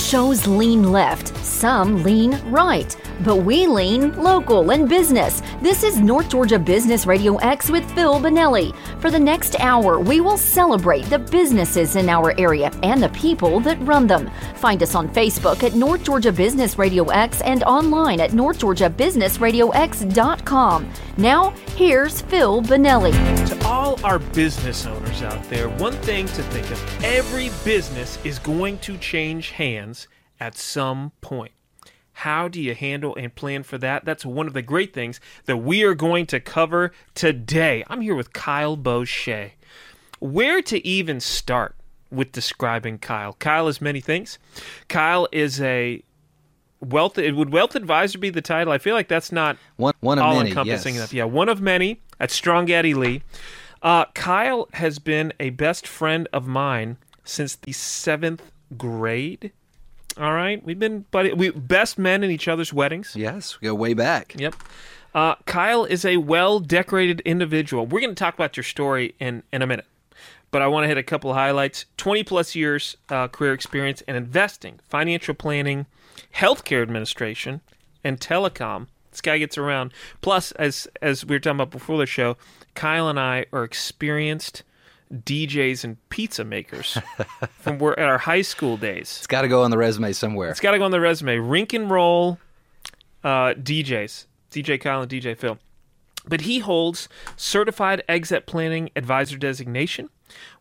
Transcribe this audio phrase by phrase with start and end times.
[0.00, 5.42] shows lean left, some lean right, but we lean local and business.
[5.60, 8.74] This is North Georgia Business Radio X with Phil Bonelli.
[9.00, 13.60] For the next hour, we will celebrate the businesses in our area and the people
[13.60, 14.30] that run them.
[14.56, 20.92] Find us on Facebook at North Georgia Business Radio X and online at northgeorgiabusinessradiox.com.
[21.16, 23.12] Now, here's Phil Bonelli.
[23.48, 28.38] To all our business owners out there, one thing to think of every business is
[28.38, 30.08] going to change hands
[30.40, 31.52] at some point.
[32.20, 34.04] How do you handle and plan for that?
[34.04, 37.82] That's one of the great things that we are going to cover today.
[37.88, 39.52] I'm here with Kyle Bochat.
[40.18, 41.76] Where to even start
[42.10, 43.32] with describing Kyle?
[43.38, 44.38] Kyle is many things.
[44.88, 46.02] Kyle is a
[46.80, 47.16] wealth.
[47.16, 48.70] Would wealth advisor be the title?
[48.70, 50.50] I feel like that's not one one of all many.
[50.50, 51.00] encompassing yes.
[51.00, 51.14] enough.
[51.14, 53.22] Yeah, one of many at Strong Gaddy Lee.
[53.80, 59.52] Uh, Kyle has been a best friend of mine since the seventh grade.
[60.16, 63.14] All right, we've been buddy, we best men in each other's weddings.
[63.16, 64.34] Yes, we go way back.
[64.36, 64.54] Yep.
[65.14, 67.86] Uh, Kyle is a well decorated individual.
[67.86, 69.86] We're going to talk about your story in, in a minute,
[70.50, 74.02] but I want to hit a couple of highlights 20 plus years uh, career experience
[74.02, 75.86] in investing, financial planning,
[76.34, 77.60] healthcare administration,
[78.04, 78.86] and telecom.
[79.10, 79.92] This guy gets around.
[80.20, 82.36] Plus, as, as we were talking about before the show,
[82.74, 84.62] Kyle and I are experienced
[85.12, 86.98] DJs and pizza makers
[87.58, 89.16] from where, at our high school days.
[89.18, 90.50] It's got to go on the resume somewhere.
[90.50, 91.36] It's got to go on the resume.
[91.36, 92.38] Rink and roll
[93.24, 95.58] uh, DJs, DJ Kyle and DJ Phil.
[96.26, 100.10] But he holds certified exit planning advisor designation,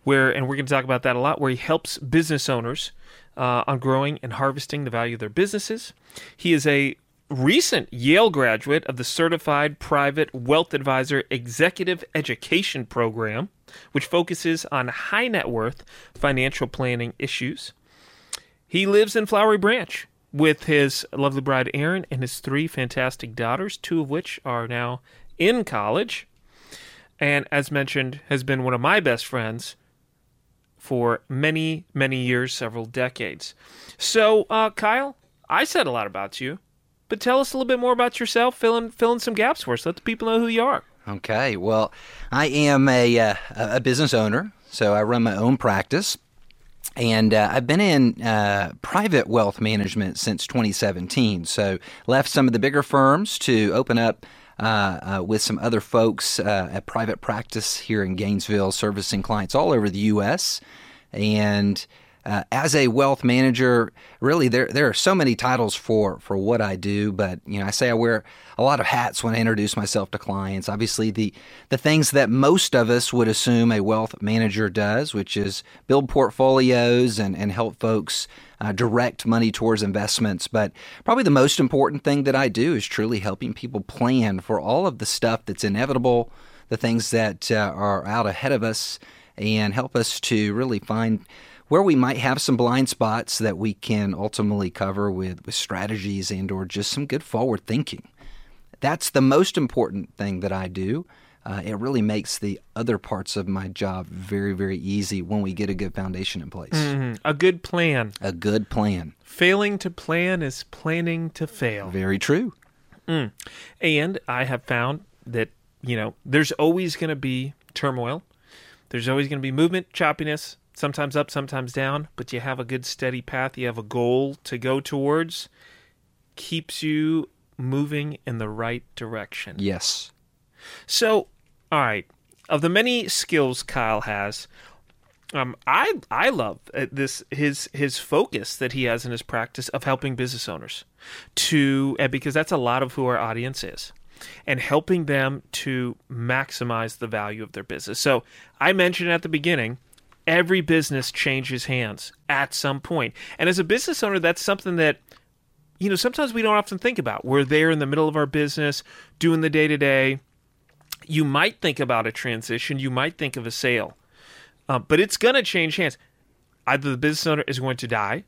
[0.04, 2.92] where, and we're going to talk about that a lot, where he helps business owners
[3.36, 5.94] uh, on growing and harvesting the value of their businesses.
[6.36, 6.96] He is a
[7.30, 13.50] recent Yale graduate of the Certified Private Wealth Advisor Executive Education Program,
[13.92, 17.74] which focuses on high net worth financial planning issues.
[18.68, 23.78] He lives in Flowery Branch with his lovely bride Erin and his three fantastic daughters,
[23.78, 25.02] two of which are now
[25.38, 26.28] in college.
[27.20, 29.76] And as mentioned, has been one of my best friends
[30.78, 33.54] for many, many years, several decades.
[33.98, 35.18] So, uh, Kyle,
[35.50, 36.60] I said a lot about you,
[37.10, 38.56] but tell us a little bit more about yourself.
[38.56, 39.86] Fill in, fill in some gaps for us.
[39.86, 40.84] Let the people know who you are.
[41.08, 41.58] Okay.
[41.58, 41.92] Well,
[42.32, 46.18] I am a uh, a business owner, so I run my own practice,
[46.96, 51.46] and uh, I've been in uh, private wealth management since 2017.
[51.46, 54.26] So left some of the bigger firms to open up.
[54.62, 59.56] Uh, uh, with some other folks uh, at private practice here in Gainesville, servicing clients
[59.56, 60.60] all over the U.S.
[61.14, 61.88] And
[62.30, 66.62] uh, as a wealth manager, really there there are so many titles for for what
[66.62, 68.24] I do, but you know I say I wear
[68.58, 70.70] a lot of hats when I introduce myself to clients.
[70.70, 71.34] Obviously, the
[71.70, 76.08] the things that most of us would assume a wealth manager does, which is build
[76.08, 78.28] portfolios and and help folks
[78.62, 80.48] uh, direct money towards investments.
[80.48, 80.72] But
[81.04, 84.86] probably the most important thing that I do is truly helping people plan for all
[84.86, 86.32] of the stuff that's inevitable,
[86.68, 89.00] the things that uh, are out ahead of us,
[89.36, 91.26] and help us to really find
[91.70, 96.30] where we might have some blind spots that we can ultimately cover with, with strategies
[96.30, 98.08] and or just some good forward thinking.
[98.82, 101.06] That's the most important thing that I do.
[101.46, 105.54] Uh, it really makes the other parts of my job very, very easy when we
[105.54, 106.74] get a good foundation in place.
[106.74, 107.16] Mm-hmm.
[107.24, 108.14] A good plan.
[108.22, 109.14] A good plan.
[109.24, 111.90] Failing to plan is planning to fail.
[111.90, 112.54] Very true.
[113.08, 113.32] Mm.
[113.80, 115.50] And I have found that,
[115.82, 118.22] you know, there's always going to be turmoil.
[118.90, 122.64] There's always going to be movement, choppiness, sometimes up, sometimes down, but you have a
[122.64, 125.50] good steady path, you have a goal to go towards,
[126.36, 129.58] keeps you moving in the right direction.
[129.60, 130.12] Yes.
[130.88, 131.28] So,
[131.72, 132.08] all right,
[132.48, 134.48] of the many skills Kyle has,
[135.34, 139.70] um, I I love uh, this his his focus that he has in his practice
[139.70, 140.86] of helping business owners
[141.36, 143.94] to and because that's a lot of who our audience is
[144.48, 148.00] and helping them to maximize the value of their business.
[148.00, 148.24] So
[148.60, 149.78] I mentioned at the beginning
[150.30, 153.16] every business changes hands at some point.
[153.40, 155.00] And as a business owner, that's something that,
[155.80, 157.26] you know, sometimes we don't often think about.
[157.26, 158.84] We're there in the middle of our business,
[159.18, 160.20] doing the day to day.
[161.08, 163.98] You might think about a transition, you might think of a sale,
[164.68, 165.98] uh, but it's going to change hands.
[166.68, 168.24] Either the business owner is going to die,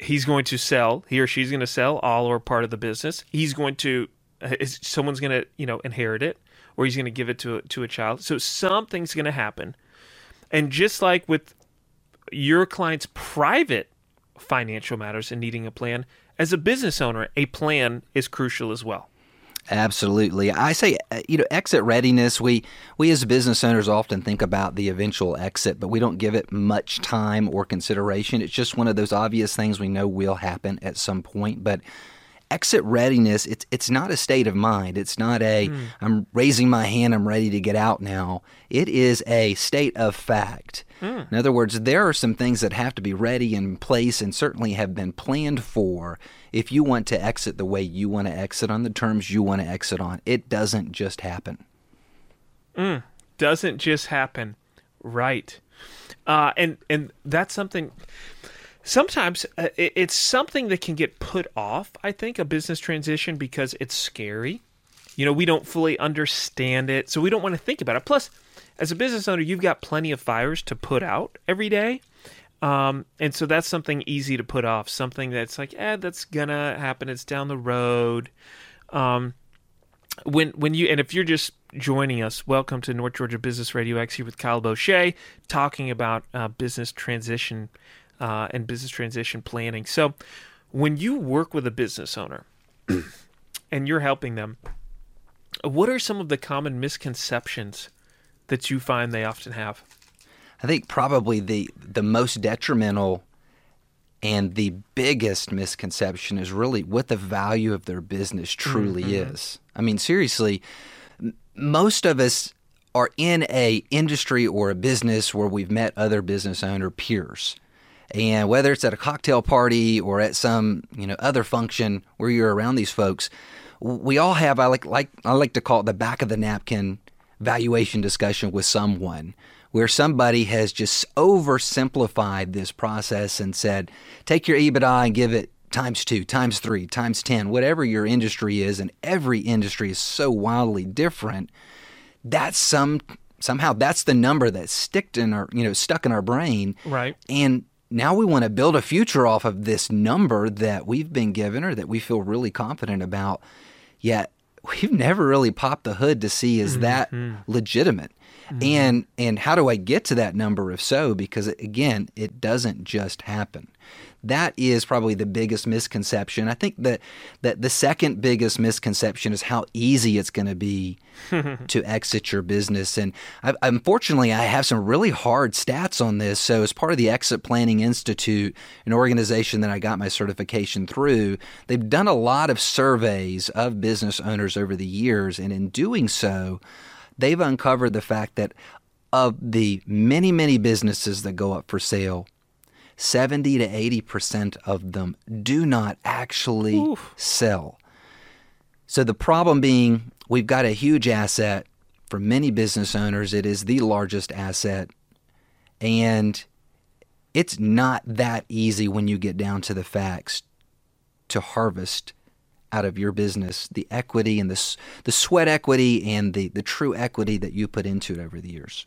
[0.00, 2.76] he's going to sell, he or she's going to sell all or part of the
[2.76, 3.24] business.
[3.30, 4.08] He's going to,
[4.42, 6.38] is, someone's going to, you know, inherit it,
[6.76, 8.20] or he's going to give it to, to a child.
[8.22, 9.76] So something's going to happen
[10.54, 11.52] and just like with
[12.30, 13.90] your client's private
[14.38, 16.06] financial matters and needing a plan,
[16.38, 19.10] as a business owner, a plan is crucial as well.
[19.68, 20.52] Absolutely.
[20.52, 22.62] I say, uh, you know, exit readiness, we,
[22.98, 26.52] we as business owners often think about the eventual exit, but we don't give it
[26.52, 28.40] much time or consideration.
[28.40, 31.64] It's just one of those obvious things we know will happen at some point.
[31.64, 31.80] But
[32.54, 34.96] exit readiness, it's, it's not a state of mind.
[34.96, 35.86] It's not a, mm.
[36.00, 38.42] I'm raising my hand, I'm ready to get out now.
[38.70, 40.84] It is a state of fact.
[41.00, 41.32] Mm.
[41.32, 44.32] In other words, there are some things that have to be ready in place and
[44.32, 46.18] certainly have been planned for
[46.52, 49.42] if you want to exit the way you want to exit on the terms you
[49.42, 50.20] want to exit on.
[50.24, 51.64] It doesn't just happen.
[52.76, 53.02] Mm,
[53.36, 54.54] doesn't just happen.
[55.02, 55.58] Right.
[56.26, 57.90] Uh, and and that's something
[58.84, 63.36] sometimes uh, it, it's something that can get put off i think a business transition
[63.36, 64.60] because it's scary
[65.16, 68.04] you know we don't fully understand it so we don't want to think about it
[68.04, 68.30] plus
[68.78, 72.00] as a business owner you've got plenty of fires to put out every day
[72.64, 76.78] um, and so that's something easy to put off, something that's like, eh, that's gonna
[76.78, 77.10] happen.
[77.10, 78.30] It's down the road.
[78.88, 79.34] Um,
[80.22, 83.98] when when you and if you're just joining us, welcome to North Georgia Business Radio
[83.98, 85.12] X here with Kyle Bochat,
[85.46, 87.68] talking about uh, business transition
[88.20, 89.86] uh, and business transition planning.
[89.86, 90.14] So,
[90.70, 92.44] when you work with a business owner
[93.70, 94.56] and you're helping them,
[95.62, 97.88] what are some of the common misconceptions
[98.48, 99.82] that you find they often have?
[100.62, 103.22] I think probably the the most detrimental
[104.22, 109.34] and the biggest misconception is really what the value of their business truly mm-hmm.
[109.34, 109.58] is.
[109.76, 110.62] I mean, seriously,
[111.54, 112.54] most of us
[112.94, 117.56] are in a industry or a business where we've met other business owner peers.
[118.14, 122.30] And whether it's at a cocktail party or at some, you know, other function where
[122.30, 123.28] you're around these folks,
[123.80, 126.36] we all have I like like I like to call it the back of the
[126.36, 126.98] napkin
[127.40, 129.34] valuation discussion with someone
[129.72, 133.90] where somebody has just oversimplified this process and said,
[134.24, 138.62] take your EBITDA and give it times two, times three, times 10, whatever your industry
[138.62, 141.50] is, and every industry is so wildly different.
[142.22, 143.00] That's some
[143.40, 146.76] somehow that's the number that's sticked in our you know stuck in our brain.
[146.84, 147.16] Right.
[147.28, 151.32] And now we want to build a future off of this number that we've been
[151.32, 153.40] given or that we feel really confident about.
[154.00, 154.32] Yet
[154.62, 157.36] we've never really popped the hood to see is that mm-hmm.
[157.46, 158.12] legitimate.
[158.46, 158.62] Mm-hmm.
[158.62, 161.14] And and how do I get to that number if so?
[161.14, 163.68] Because again, it doesn't just happen.
[164.26, 166.48] That is probably the biggest misconception.
[166.48, 167.00] I think that
[167.42, 170.98] that the second biggest misconception is how easy it's going to be
[171.30, 172.96] to exit your business.
[172.98, 173.12] And
[173.42, 176.40] I, unfortunately, I have some really hard stats on this.
[176.40, 178.56] So, as part of the Exit Planning Institute,
[178.86, 183.80] an organization that I got my certification through, they've done a lot of surveys of
[183.80, 186.60] business owners over the years, and in doing so
[187.16, 188.52] they've uncovered the fact that
[189.12, 192.26] of the many, many businesses that go up for sale,
[192.96, 197.12] 70 to 80% of them do not actually Oof.
[197.16, 197.78] sell.
[198.86, 201.66] So the problem being, we've got a huge asset.
[202.10, 204.90] For many business owners, it is the largest asset.
[205.80, 206.44] And
[207.32, 210.42] it's not that easy when you get down to the facts
[211.28, 212.12] to harvest
[212.70, 216.94] out of your business the equity and the, the sweat equity and the, the true
[216.94, 218.86] equity that you put into it over the years.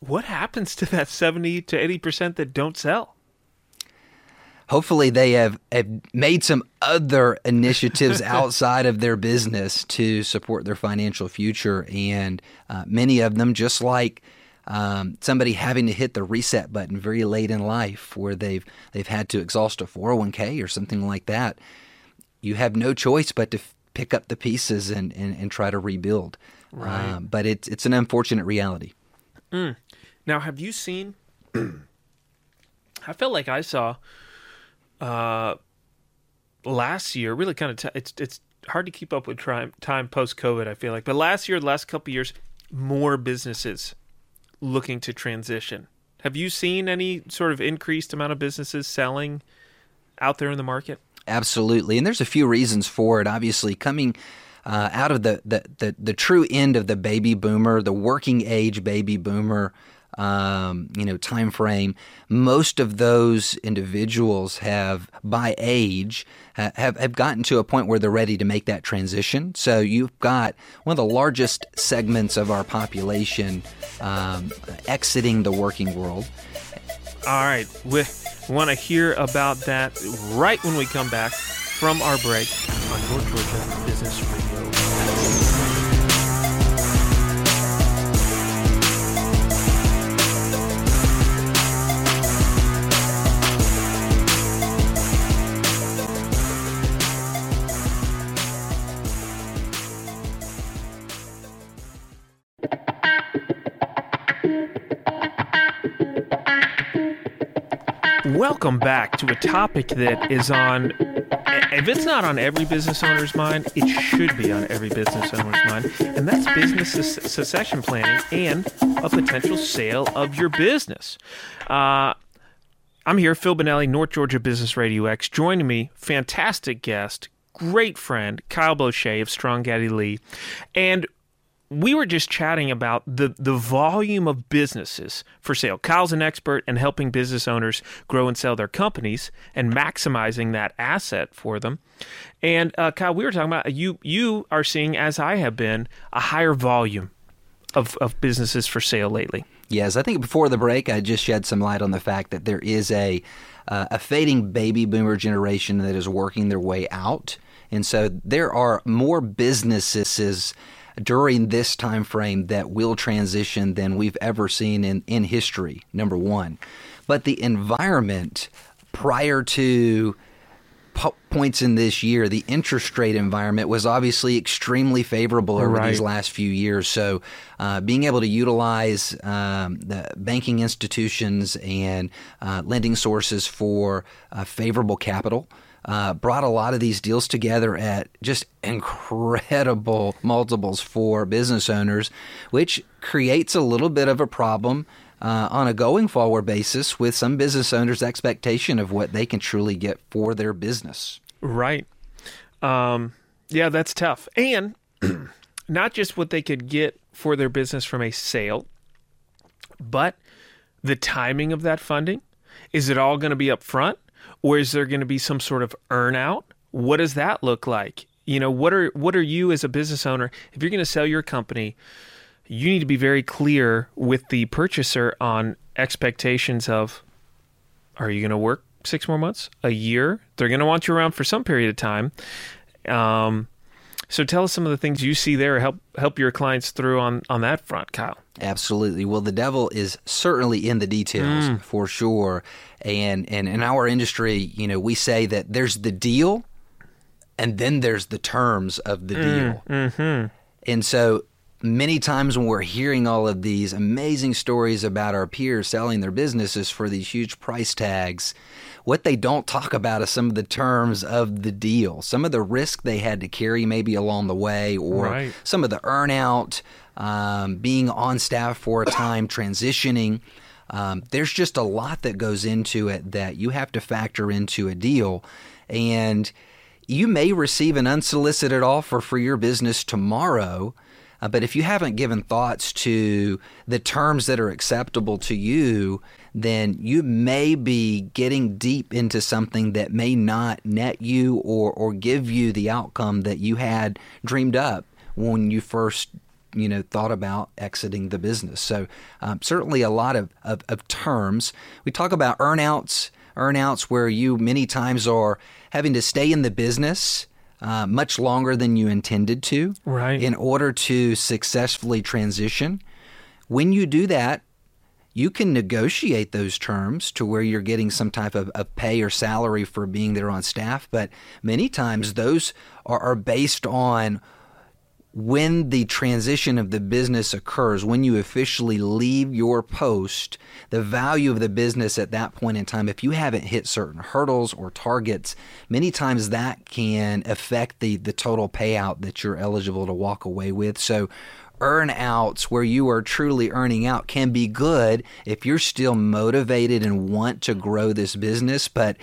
[0.00, 3.16] What happens to that 70 to 80% that don't sell?
[4.68, 10.76] Hopefully, they have, have made some other initiatives outside of their business to support their
[10.76, 11.86] financial future.
[11.92, 12.40] And
[12.70, 14.22] uh, many of them, just like
[14.66, 19.06] um, somebody having to hit the reset button very late in life, where they've they've
[19.06, 21.58] had to exhaust a 401k or something like that,
[22.40, 25.70] you have no choice but to f- pick up the pieces and, and, and try
[25.70, 26.38] to rebuild.
[26.72, 27.10] Right.
[27.10, 28.92] Um, but it's it's an unfortunate reality.
[29.52, 29.76] Mm.
[30.26, 31.14] Now, have you seen?
[31.54, 33.96] I felt like I saw
[35.00, 35.56] uh,
[36.64, 37.34] last year.
[37.34, 37.76] Really, kind of.
[37.76, 40.66] T- it's it's hard to keep up with time time post COVID.
[40.66, 42.32] I feel like, but last year, the last couple years,
[42.70, 43.94] more businesses
[44.60, 45.88] looking to transition.
[46.22, 49.42] Have you seen any sort of increased amount of businesses selling
[50.20, 51.00] out there in the market?
[51.26, 51.98] Absolutely.
[51.98, 53.26] And there's a few reasons for it.
[53.26, 54.14] Obviously, coming
[54.64, 58.42] uh, out of the, the, the, the, true end of the baby boomer, the working
[58.46, 59.72] age baby boomer,
[60.18, 61.94] um, you know, time frame,
[62.28, 68.10] most of those individuals have, by age, have, have gotten to a point where they're
[68.10, 69.54] ready to make that transition.
[69.54, 70.54] So you've got
[70.84, 73.62] one of the largest segments of our population
[74.00, 74.52] um,
[74.86, 76.28] exiting the working world.
[77.26, 77.66] All right.
[77.84, 78.02] We
[78.48, 79.98] want to hear about that
[80.32, 82.48] right when we come back from our break
[82.92, 84.51] on North Georgia Business Radio.
[108.42, 110.90] Welcome back to a topic that is on,
[111.70, 115.64] if it's not on every business owner's mind, it should be on every business owner's
[115.64, 121.18] mind, and that's business succession planning and a potential sale of your business.
[121.70, 122.14] Uh,
[123.06, 125.28] I'm here, Phil Bonelli, North Georgia Business Radio X.
[125.28, 130.18] Joining me, fantastic guest, great friend, Kyle Bochat of Strong Gaddy Lee.
[130.74, 131.06] And
[131.80, 135.78] we were just chatting about the, the volume of businesses for sale.
[135.78, 140.74] Kyle's an expert in helping business owners grow and sell their companies and maximizing that
[140.78, 141.78] asset for them.
[142.42, 145.88] And uh, Kyle, we were talking about you you are seeing, as I have been,
[146.12, 147.10] a higher volume
[147.74, 149.44] of, of businesses for sale lately.
[149.68, 152.44] Yes, I think before the break, I just shed some light on the fact that
[152.44, 153.22] there is a
[153.68, 157.38] uh, a fading baby boomer generation that is working their way out,
[157.70, 160.52] and so there are more businesses
[161.00, 166.16] during this time frame that will transition than we've ever seen in, in history, number
[166.16, 166.58] one.
[167.06, 168.48] But the environment
[168.92, 170.16] prior to
[170.94, 175.90] po- points in this year, the interest rate environment was obviously extremely favorable over right.
[175.90, 176.88] these last few years.
[176.88, 177.22] So,
[177.58, 184.44] uh, being able to utilize um, the banking institutions and uh, lending sources for uh,
[184.44, 185.48] favorable capital
[185.84, 192.10] uh, brought a lot of these deals together at just incredible multiples for business owners,
[192.50, 194.86] which creates a little bit of a problem
[195.20, 199.40] uh, on a going forward basis with some business owners' expectation of what they can
[199.40, 201.20] truly get for their business.
[201.40, 201.86] Right.
[202.60, 203.12] Um,
[203.48, 204.28] yeah, that's tough.
[204.36, 204.74] And
[205.68, 208.66] not just what they could get for their business from a sale,
[209.80, 210.16] but
[210.82, 212.20] the timing of that funding.
[212.72, 213.98] Is it all going to be up front?
[214.42, 216.44] Or is there going to be some sort of earnout?
[216.72, 218.06] What does that look like?
[218.24, 220.30] You know, what are what are you as a business owner?
[220.52, 221.76] If you're going to sell your company,
[222.46, 227.02] you need to be very clear with the purchaser on expectations of
[227.96, 230.20] are you going to work six more months, a year?
[230.36, 232.12] They're going to want you around for some period of time.
[232.88, 233.48] Um,
[234.12, 235.58] so tell us some of the things you see there.
[235.58, 238.18] Help help your clients through on on that front, Kyle.
[238.42, 239.06] Absolutely.
[239.06, 241.62] Well, the devil is certainly in the details mm.
[241.62, 242.44] for sure.
[242.82, 246.44] And and in our industry, you know, we say that there's the deal,
[247.38, 249.22] and then there's the terms of the mm.
[249.22, 249.62] deal.
[249.70, 250.26] Mm-hmm.
[250.70, 251.24] And so
[251.62, 256.10] many times when we're hearing all of these amazing stories about our peers selling their
[256.10, 258.34] businesses for these huge price tags,
[258.84, 262.32] what they don't talk about is some of the terms of the deal, some of
[262.32, 265.34] the risk they had to carry maybe along the way, or right.
[265.44, 266.62] some of the earnout,
[266.96, 270.20] um, being on staff for a time, transitioning.
[270.70, 274.68] Um, there's just a lot that goes into it that you have to factor into
[274.68, 275.24] a deal.
[275.68, 276.30] And
[276.86, 280.74] you may receive an unsolicited offer for your business tomorrow
[281.22, 286.02] uh, but if you haven't given thoughts to the terms that are acceptable to you,
[286.34, 291.92] then you may be getting deep into something that may not net you or, or
[291.92, 296.08] give you the outcome that you had dreamed up when you first
[296.54, 298.60] you know thought about exiting the business.
[298.60, 298.88] So
[299.20, 301.52] um, certainly a lot of, of, of terms.
[301.84, 305.38] We talk about earnouts, earnouts where you many times are
[305.70, 307.26] having to stay in the business
[307.62, 310.20] uh, much longer than you intended to right.
[310.20, 312.82] in order to successfully transition.
[313.48, 314.42] When you do that,
[315.14, 319.10] you can negotiate those terms to where you're getting some type of, of pay or
[319.10, 321.10] salary for being there on staff, but
[321.42, 322.54] many times those
[322.86, 324.20] are, are based on
[325.14, 330.38] when the transition of the business occurs, when you officially leave your post,
[330.70, 334.00] the value of the business at that point in time, if you haven't hit certain
[334.00, 335.36] hurdles or targets,
[335.68, 340.50] many times that can affect the, the total payout that you're eligible to walk away
[340.50, 340.78] with.
[340.78, 341.08] So,
[341.60, 346.82] earn outs where you are truly earning out can be good if you're still motivated
[346.82, 348.96] and want to grow this business, but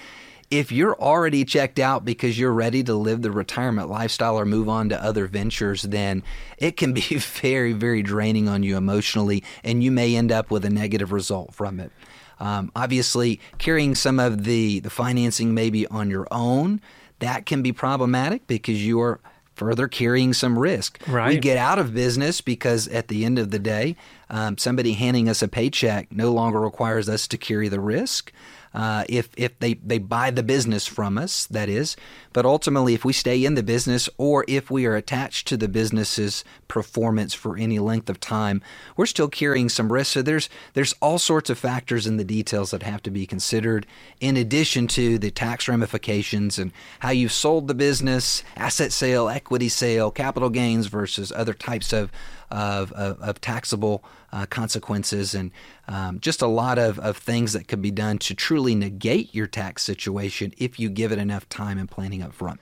[0.51, 4.67] if you're already checked out because you're ready to live the retirement lifestyle or move
[4.67, 6.23] on to other ventures, then
[6.57, 10.65] it can be very, very draining on you emotionally, and you may end up with
[10.65, 11.91] a negative result from it.
[12.39, 16.81] Um, obviously, carrying some of the, the financing maybe on your own,
[17.19, 19.19] that can be problematic because you are
[19.55, 20.99] further carrying some risk.
[21.05, 21.33] Right.
[21.33, 23.97] We get out of business because at the end of the day,
[24.29, 28.31] um, somebody handing us a paycheck no longer requires us to carry the risk
[28.73, 31.95] uh, if if they they buy the business from us, that is.
[32.33, 35.67] But ultimately, if we stay in the business or if we are attached to the
[35.67, 38.61] business's performance for any length of time,
[38.95, 40.13] we're still carrying some risk.
[40.13, 43.87] So there's there's all sorts of factors in the details that have to be considered,
[44.19, 49.69] in addition to the tax ramifications and how you've sold the business, asset sale, equity
[49.69, 52.11] sale, capital gains versus other types of
[52.51, 55.51] of, of, of taxable uh, consequences and
[55.87, 59.47] um, just a lot of, of things that could be done to truly negate your
[59.47, 62.59] tax situation if you give it enough time and planning up front.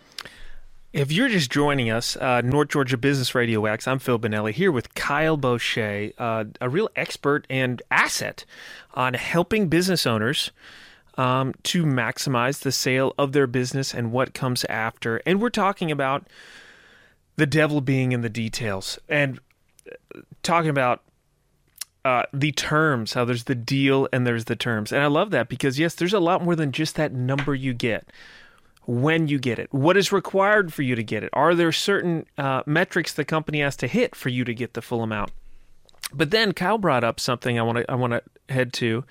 [0.93, 4.71] If you're just joining us, uh, North Georgia Business Radio X, I'm Phil Bonelli here
[4.71, 8.45] with Kyle Bochat, uh, a real expert and asset
[8.93, 10.51] on helping business owners
[11.17, 15.17] um, to maximize the sale of their business and what comes after.
[15.25, 16.27] And we're talking about
[17.35, 19.39] the devil being in the details and
[20.43, 21.03] talking about
[22.05, 24.91] uh, the terms, how there's the deal and there's the terms.
[24.91, 27.73] And I love that because, yes, there's a lot more than just that number you
[27.73, 28.09] get
[28.85, 29.71] when you get it.
[29.73, 31.29] What is required for you to get it?
[31.33, 34.81] Are there certain uh, metrics the company has to hit for you to get the
[34.81, 35.31] full amount?
[36.13, 39.03] But then Kyle brought up something I want to I want to head to,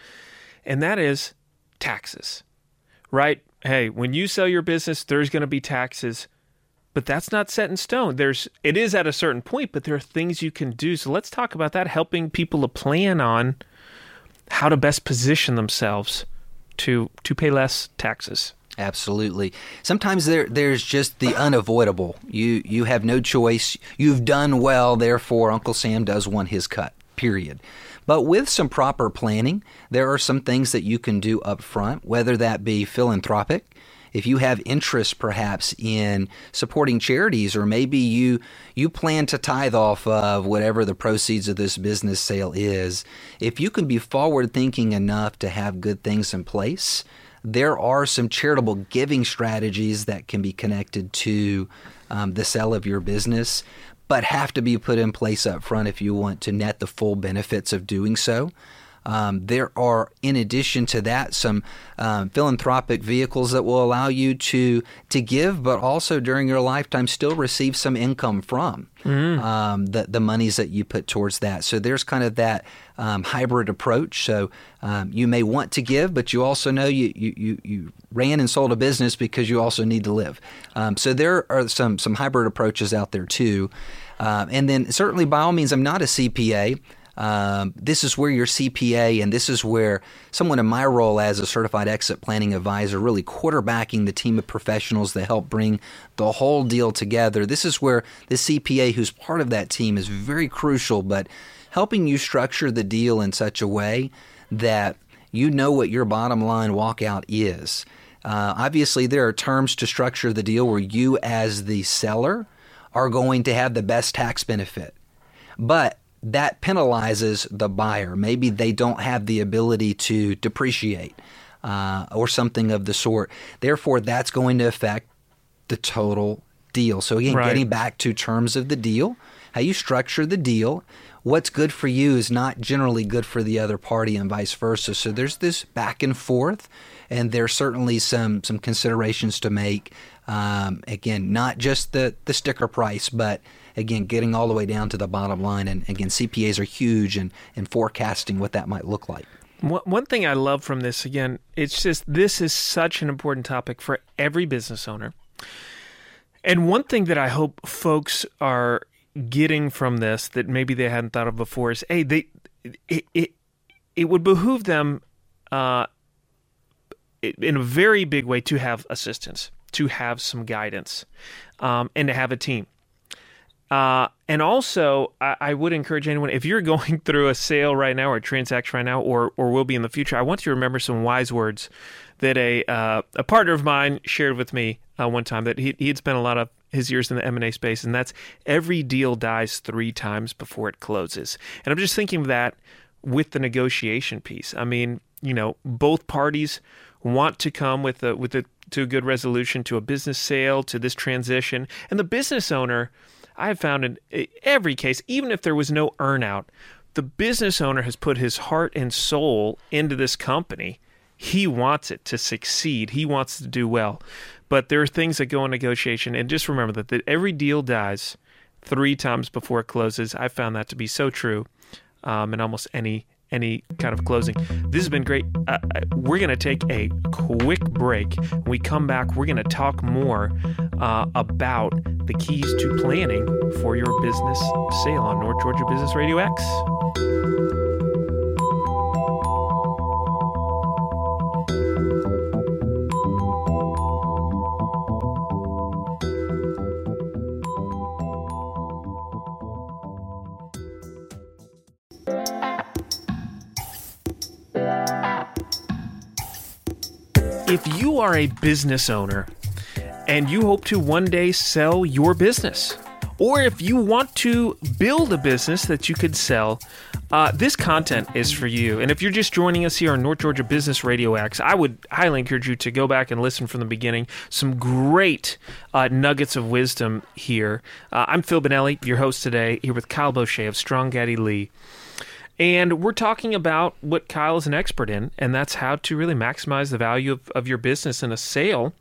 [0.65, 1.35] and that is
[1.79, 2.43] taxes.
[3.11, 3.43] Right?
[3.63, 6.27] Hey, when you sell your business, there's going to be taxes,
[6.97, 8.17] but that's not set in stone.
[8.17, 10.97] There's it is at a certain point, but there are things you can do.
[10.97, 13.57] So let's talk about that, helping people to plan on
[14.51, 16.25] how to best position themselves
[16.79, 18.55] to to pay less taxes.
[18.79, 19.53] Absolutely.
[19.83, 22.17] Sometimes there there's just the unavoidable.
[22.27, 23.77] You you have no choice.
[23.99, 26.95] You've done well, therefore Uncle Sam does want his cut.
[27.17, 27.61] Period.
[28.07, 32.07] But with some proper planning, there are some things that you can do up front,
[32.07, 33.76] whether that be philanthropic,
[34.13, 38.41] if you have interest perhaps in supporting charities or maybe you
[38.75, 43.05] you plan to tithe off of whatever the proceeds of this business sale is
[43.41, 47.05] if you can be forward thinking enough to have good things in place
[47.49, 51.69] there are some charitable giving strategies that can be connected to
[52.11, 53.63] um, the sale of your business,
[54.09, 56.89] but have to be put in place up front if you want to net the
[56.89, 58.51] full benefits of doing so.
[59.07, 61.63] Um, there are, in addition to that, some
[61.97, 67.07] um, philanthropic vehicles that will allow you to to give, but also during your lifetime
[67.07, 69.41] still receive some income from mm.
[69.41, 71.63] um, the the monies that you put towards that.
[71.63, 72.65] So there's kind of that
[72.99, 74.25] um, hybrid approach.
[74.25, 74.51] So
[74.83, 78.41] um, you may want to give, but you also know you, you, you, you, ran
[78.41, 80.41] and sold a business because you also need to live.
[80.75, 83.71] Um, so there are some some hybrid approaches out there too.
[84.19, 86.81] Uh, and then certainly, by all means, I'm not a CPA.
[87.17, 91.39] Um, this is where your CPA and this is where someone in my role as
[91.39, 95.81] a certified exit planning advisor really quarterbacking the team of professionals that help bring
[96.17, 97.47] the whole deal together.
[97.47, 101.27] This is where the CPA who's part of that team is very crucial, but
[101.71, 104.11] helping you structure the deal in such a way
[104.51, 104.97] that
[105.33, 107.85] you know what your bottom line walkout is.
[108.25, 112.47] Uh, obviously, there are terms to structure the deal where you, as the seller,
[112.93, 114.95] are going to have the best tax benefit.
[115.59, 118.17] But that penalizes the buyer.
[118.17, 121.15] Maybe they don't have the ability to depreciate
[121.63, 123.31] uh, or something of the sort.
[123.61, 125.09] Therefore, that's going to affect
[125.69, 127.01] the total deal.
[127.01, 127.49] So, again, right.
[127.49, 129.17] getting back to terms of the deal,
[129.53, 130.83] how you structure the deal,
[131.23, 134.97] what's good for you is not generally good for the other party and vice versa.
[134.97, 136.69] So, there's this back and forth,
[137.09, 139.93] and there's certainly some, some considerations to make.
[140.29, 143.41] Um, again, not just the, the sticker price, but
[143.77, 145.69] again, getting all the way down to the bottom line.
[145.69, 149.27] And again, CPAs are huge in, in forecasting what that might look like.
[149.61, 153.81] One thing I love from this, again, it's just this is such an important topic
[153.81, 155.15] for every business owner.
[156.45, 158.83] And one thing that I hope folks are
[159.31, 162.27] getting from this that maybe they hadn't thought of before is, hey, they
[162.89, 163.33] it it,
[163.97, 165.03] it would behoove them
[165.51, 165.87] uh,
[167.23, 171.05] in a very big way to have assistance, to have some guidance,
[171.61, 172.67] um, and to have a team.
[173.71, 177.95] Uh, and also, I, I, would encourage anyone if you're going through a sale right
[177.95, 180.17] now or a transaction right now, or or will be in the future.
[180.17, 181.69] I want you to remember some wise words
[182.19, 185.45] that a uh, a partner of mine shared with me uh, one time.
[185.45, 187.51] That he he had spent a lot of his years in the M and A
[187.51, 188.15] space, and that's
[188.47, 191.37] every deal dies three times before it closes.
[191.65, 192.55] And I'm just thinking of that
[193.03, 194.55] with the negotiation piece.
[194.57, 196.61] I mean, you know, both parties
[197.03, 200.63] want to come with a with a to a good resolution to a business sale
[200.65, 202.91] to this transition, and the business owner
[203.37, 203.99] I have found in
[204.43, 206.47] every case, even if there was no earnout,
[206.95, 210.81] the business owner has put his heart and soul into this company.
[211.17, 212.91] He wants it to succeed.
[212.91, 214.01] He wants to do well.
[214.49, 216.15] But there are things that go in negotiation.
[216.15, 218.17] And just remember that, that every deal dies
[218.63, 220.15] three times before it closes.
[220.15, 221.47] I found that to be so true
[222.05, 224.35] um, in almost any any kind of closing.
[224.69, 225.25] This has been great.
[225.49, 228.15] Uh, uh we're going to take a quick break.
[228.15, 230.31] When we come back, we're going to talk more
[230.79, 231.73] uh, about
[232.07, 233.27] the keys to planning
[233.61, 234.39] for your business
[234.85, 237.66] sale on North Georgia Business Radio X.
[257.57, 259.27] If you are a business owner
[260.07, 262.77] and you hope to one day sell your business,
[263.19, 266.61] or if you want to build a business that you could sell,
[267.11, 268.79] uh, this content is for you.
[268.79, 271.79] And if you're just joining us here on North Georgia Business Radio X, I would
[271.91, 274.07] highly encourage you to go back and listen from the beginning.
[274.29, 275.39] Some great
[275.73, 277.63] uh, nuggets of wisdom here.
[277.91, 281.51] Uh, I'm Phil Bonelli, your host today, here with Kyle Bochat of Strong Gaddy Lee.
[282.39, 286.15] And we're talking about what Kyle is an expert in, and that's how to really
[286.15, 288.75] maximize the value of, of your business in a sale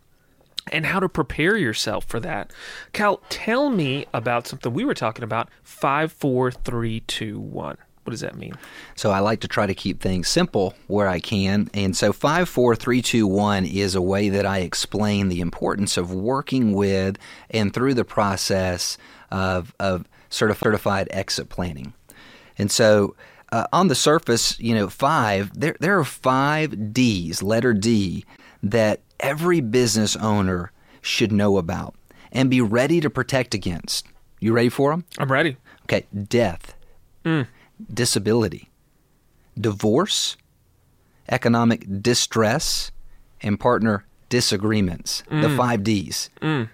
[0.72, 2.52] and how to prepare yourself for that.
[2.92, 7.78] Kyle, tell me about something we were talking about five, four, three, two, one.
[8.04, 8.54] What does that mean?
[8.96, 11.72] So I like to try to keep things simple where I can.
[11.74, 17.18] And so 54321 is a way that I explain the importance of working with
[17.50, 19.00] and through the process
[19.32, 21.94] of, of certified exit planning.
[22.60, 23.16] And so
[23.56, 28.26] uh, on the surface, you know, five, there, there are five D's, letter D,
[28.62, 31.96] that every business owner should know about
[32.34, 34.08] and be ready to protect against.
[34.42, 35.06] You ready for them?
[35.18, 35.56] I'm ready.
[35.84, 36.76] Okay, death,
[37.24, 37.48] mm.
[37.94, 38.72] disability,
[39.58, 40.36] divorce,
[41.30, 42.92] economic distress,
[43.42, 45.24] and partner disagreements.
[45.32, 45.44] Mm.
[45.44, 46.30] The five D's.
[46.42, 46.68] Mm.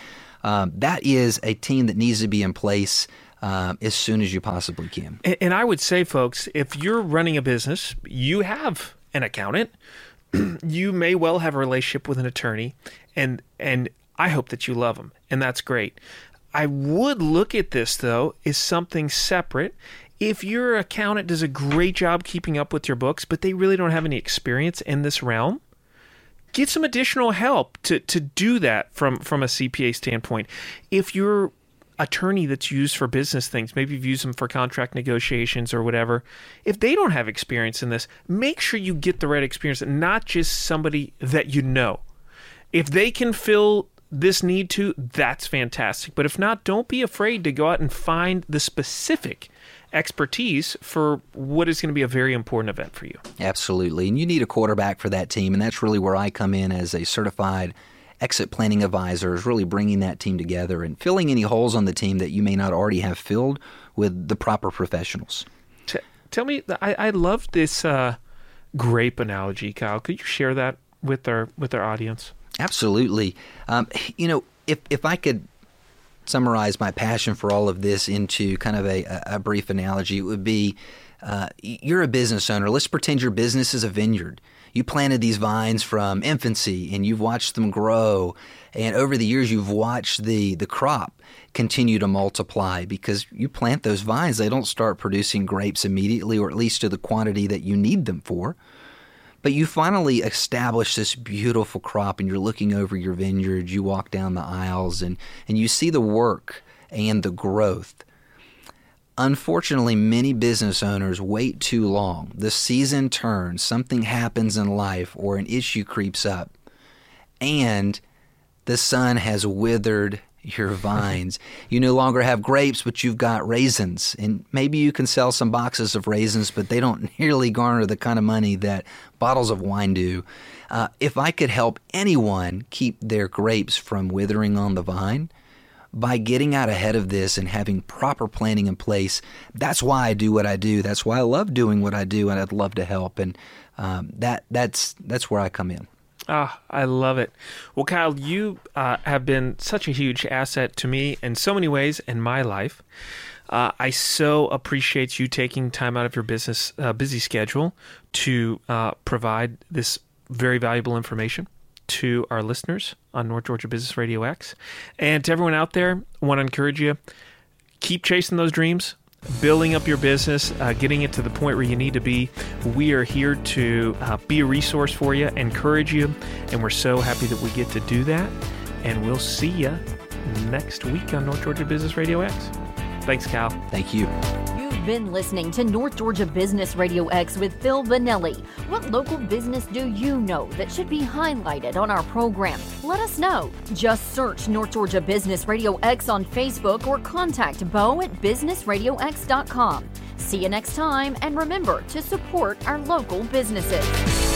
[0.44, 3.08] um, that is a team that needs to be in place
[3.42, 5.20] um, as soon as you possibly can.
[5.24, 9.72] And, and I would say, folks, if you're running a business, you have an accountant.
[10.66, 12.76] you may well have a relationship with an attorney,
[13.16, 16.00] and and I hope that you love them, and that's great.
[16.54, 19.76] I would look at this though as something separate.
[20.20, 23.78] If your accountant does a great job keeping up with your books, but they really
[23.78, 25.62] don't have any experience in this realm,
[26.52, 30.48] get some additional help to, to do that from, from a CPA standpoint.
[30.92, 31.54] If your
[32.00, 36.24] attorney that's used for business things, maybe you've used them for contract negotiations or whatever,
[36.66, 40.26] if they don't have experience in this, make sure you get the right experience, not
[40.26, 42.00] just somebody that you know.
[42.72, 46.16] If they can fill this need to, that's fantastic.
[46.16, 49.50] But if not, don't be afraid to go out and find the specific
[49.94, 53.18] expertise for what is going to be a very important event for you.
[53.40, 54.08] Absolutely.
[54.08, 55.54] And you need a quarterback for that team.
[55.54, 57.74] And that's really where I come in as a certified
[58.22, 61.94] exit planning advisor, is really bringing that team together and filling any holes on the
[61.94, 63.60] team that you may not already have filled
[63.96, 65.46] with the proper professionals.
[65.86, 66.00] T-
[66.30, 68.16] tell me, I, I love this uh,
[68.76, 70.00] grape analogy, Kyle.
[70.00, 72.34] Could you share that with our with our audience?
[72.60, 73.36] Absolutely.
[73.68, 73.88] Um,
[74.18, 75.48] you know, if if I could
[76.26, 80.22] summarize my passion for all of this into kind of a, a brief analogy, it
[80.22, 80.76] would be
[81.22, 82.70] uh, you're a business owner.
[82.70, 84.42] Let's pretend your business is a vineyard.
[84.72, 88.36] You planted these vines from infancy and you've watched them grow.
[88.74, 91.22] And over the years, you've watched the, the crop
[91.54, 94.38] continue to multiply because you plant those vines.
[94.38, 98.06] They don't start producing grapes immediately, or at least to the quantity that you need
[98.06, 98.56] them for.
[99.42, 103.70] But you finally establish this beautiful crop and you're looking over your vineyard.
[103.70, 105.18] You walk down the aisles and,
[105.48, 108.04] and you see the work and the growth.
[109.18, 112.32] Unfortunately, many business owners wait too long.
[112.34, 116.52] The season turns, something happens in life, or an issue creeps up,
[117.42, 118.00] and
[118.64, 120.22] the sun has withered
[120.58, 121.40] your vines.
[121.70, 124.16] You no longer have grapes, but you've got raisins.
[124.20, 127.98] And maybe you can sell some boxes of raisins, but they don't nearly garner the
[127.98, 128.86] kind of money that
[129.20, 130.24] bottles of wine do.
[130.70, 135.30] Uh, if I could help anyone keep their grapes from withering on the vine,
[135.92, 139.22] by getting out ahead of this and having proper planning in place,
[139.56, 140.82] that's why I do what I do.
[140.82, 143.18] That's why I love doing what I do, and I'd love to help.
[143.18, 143.38] And
[143.78, 145.88] um, that that's that's where I come in.
[146.30, 147.32] Ah, I love it.
[147.74, 151.68] Well, Kyle, you uh, have been such a huge asset to me in so many
[151.68, 152.84] ways in my life.
[153.50, 157.74] Uh, I so appreciate you taking time out of your business uh, busy schedule
[158.14, 159.98] to uh, provide this
[160.30, 161.48] very valuable information
[161.88, 164.54] to our listeners on North Georgia Business Radio X.
[165.00, 166.98] And to everyone out there, I want to encourage you
[167.80, 168.94] keep chasing those dreams.
[169.42, 172.30] Building up your business, uh, getting it to the point where you need to be,
[172.76, 176.14] we are here to uh, be a resource for you, encourage you,
[176.52, 178.30] and we're so happy that we get to do that.
[178.84, 179.78] And we'll see you
[180.50, 182.34] next week on North Georgia Business Radio X.
[183.02, 183.50] Thanks, Cal.
[183.70, 184.08] Thank you.
[184.90, 188.44] Been listening to North Georgia Business Radio X with Phil Bonelli.
[188.70, 192.60] What local business do you know that should be highlighted on our program?
[192.82, 193.52] Let us know.
[193.76, 199.88] Just search North Georgia Business Radio X on Facebook or contact Bo at businessradiox.com.
[200.18, 204.29] See you next time, and remember to support our local businesses.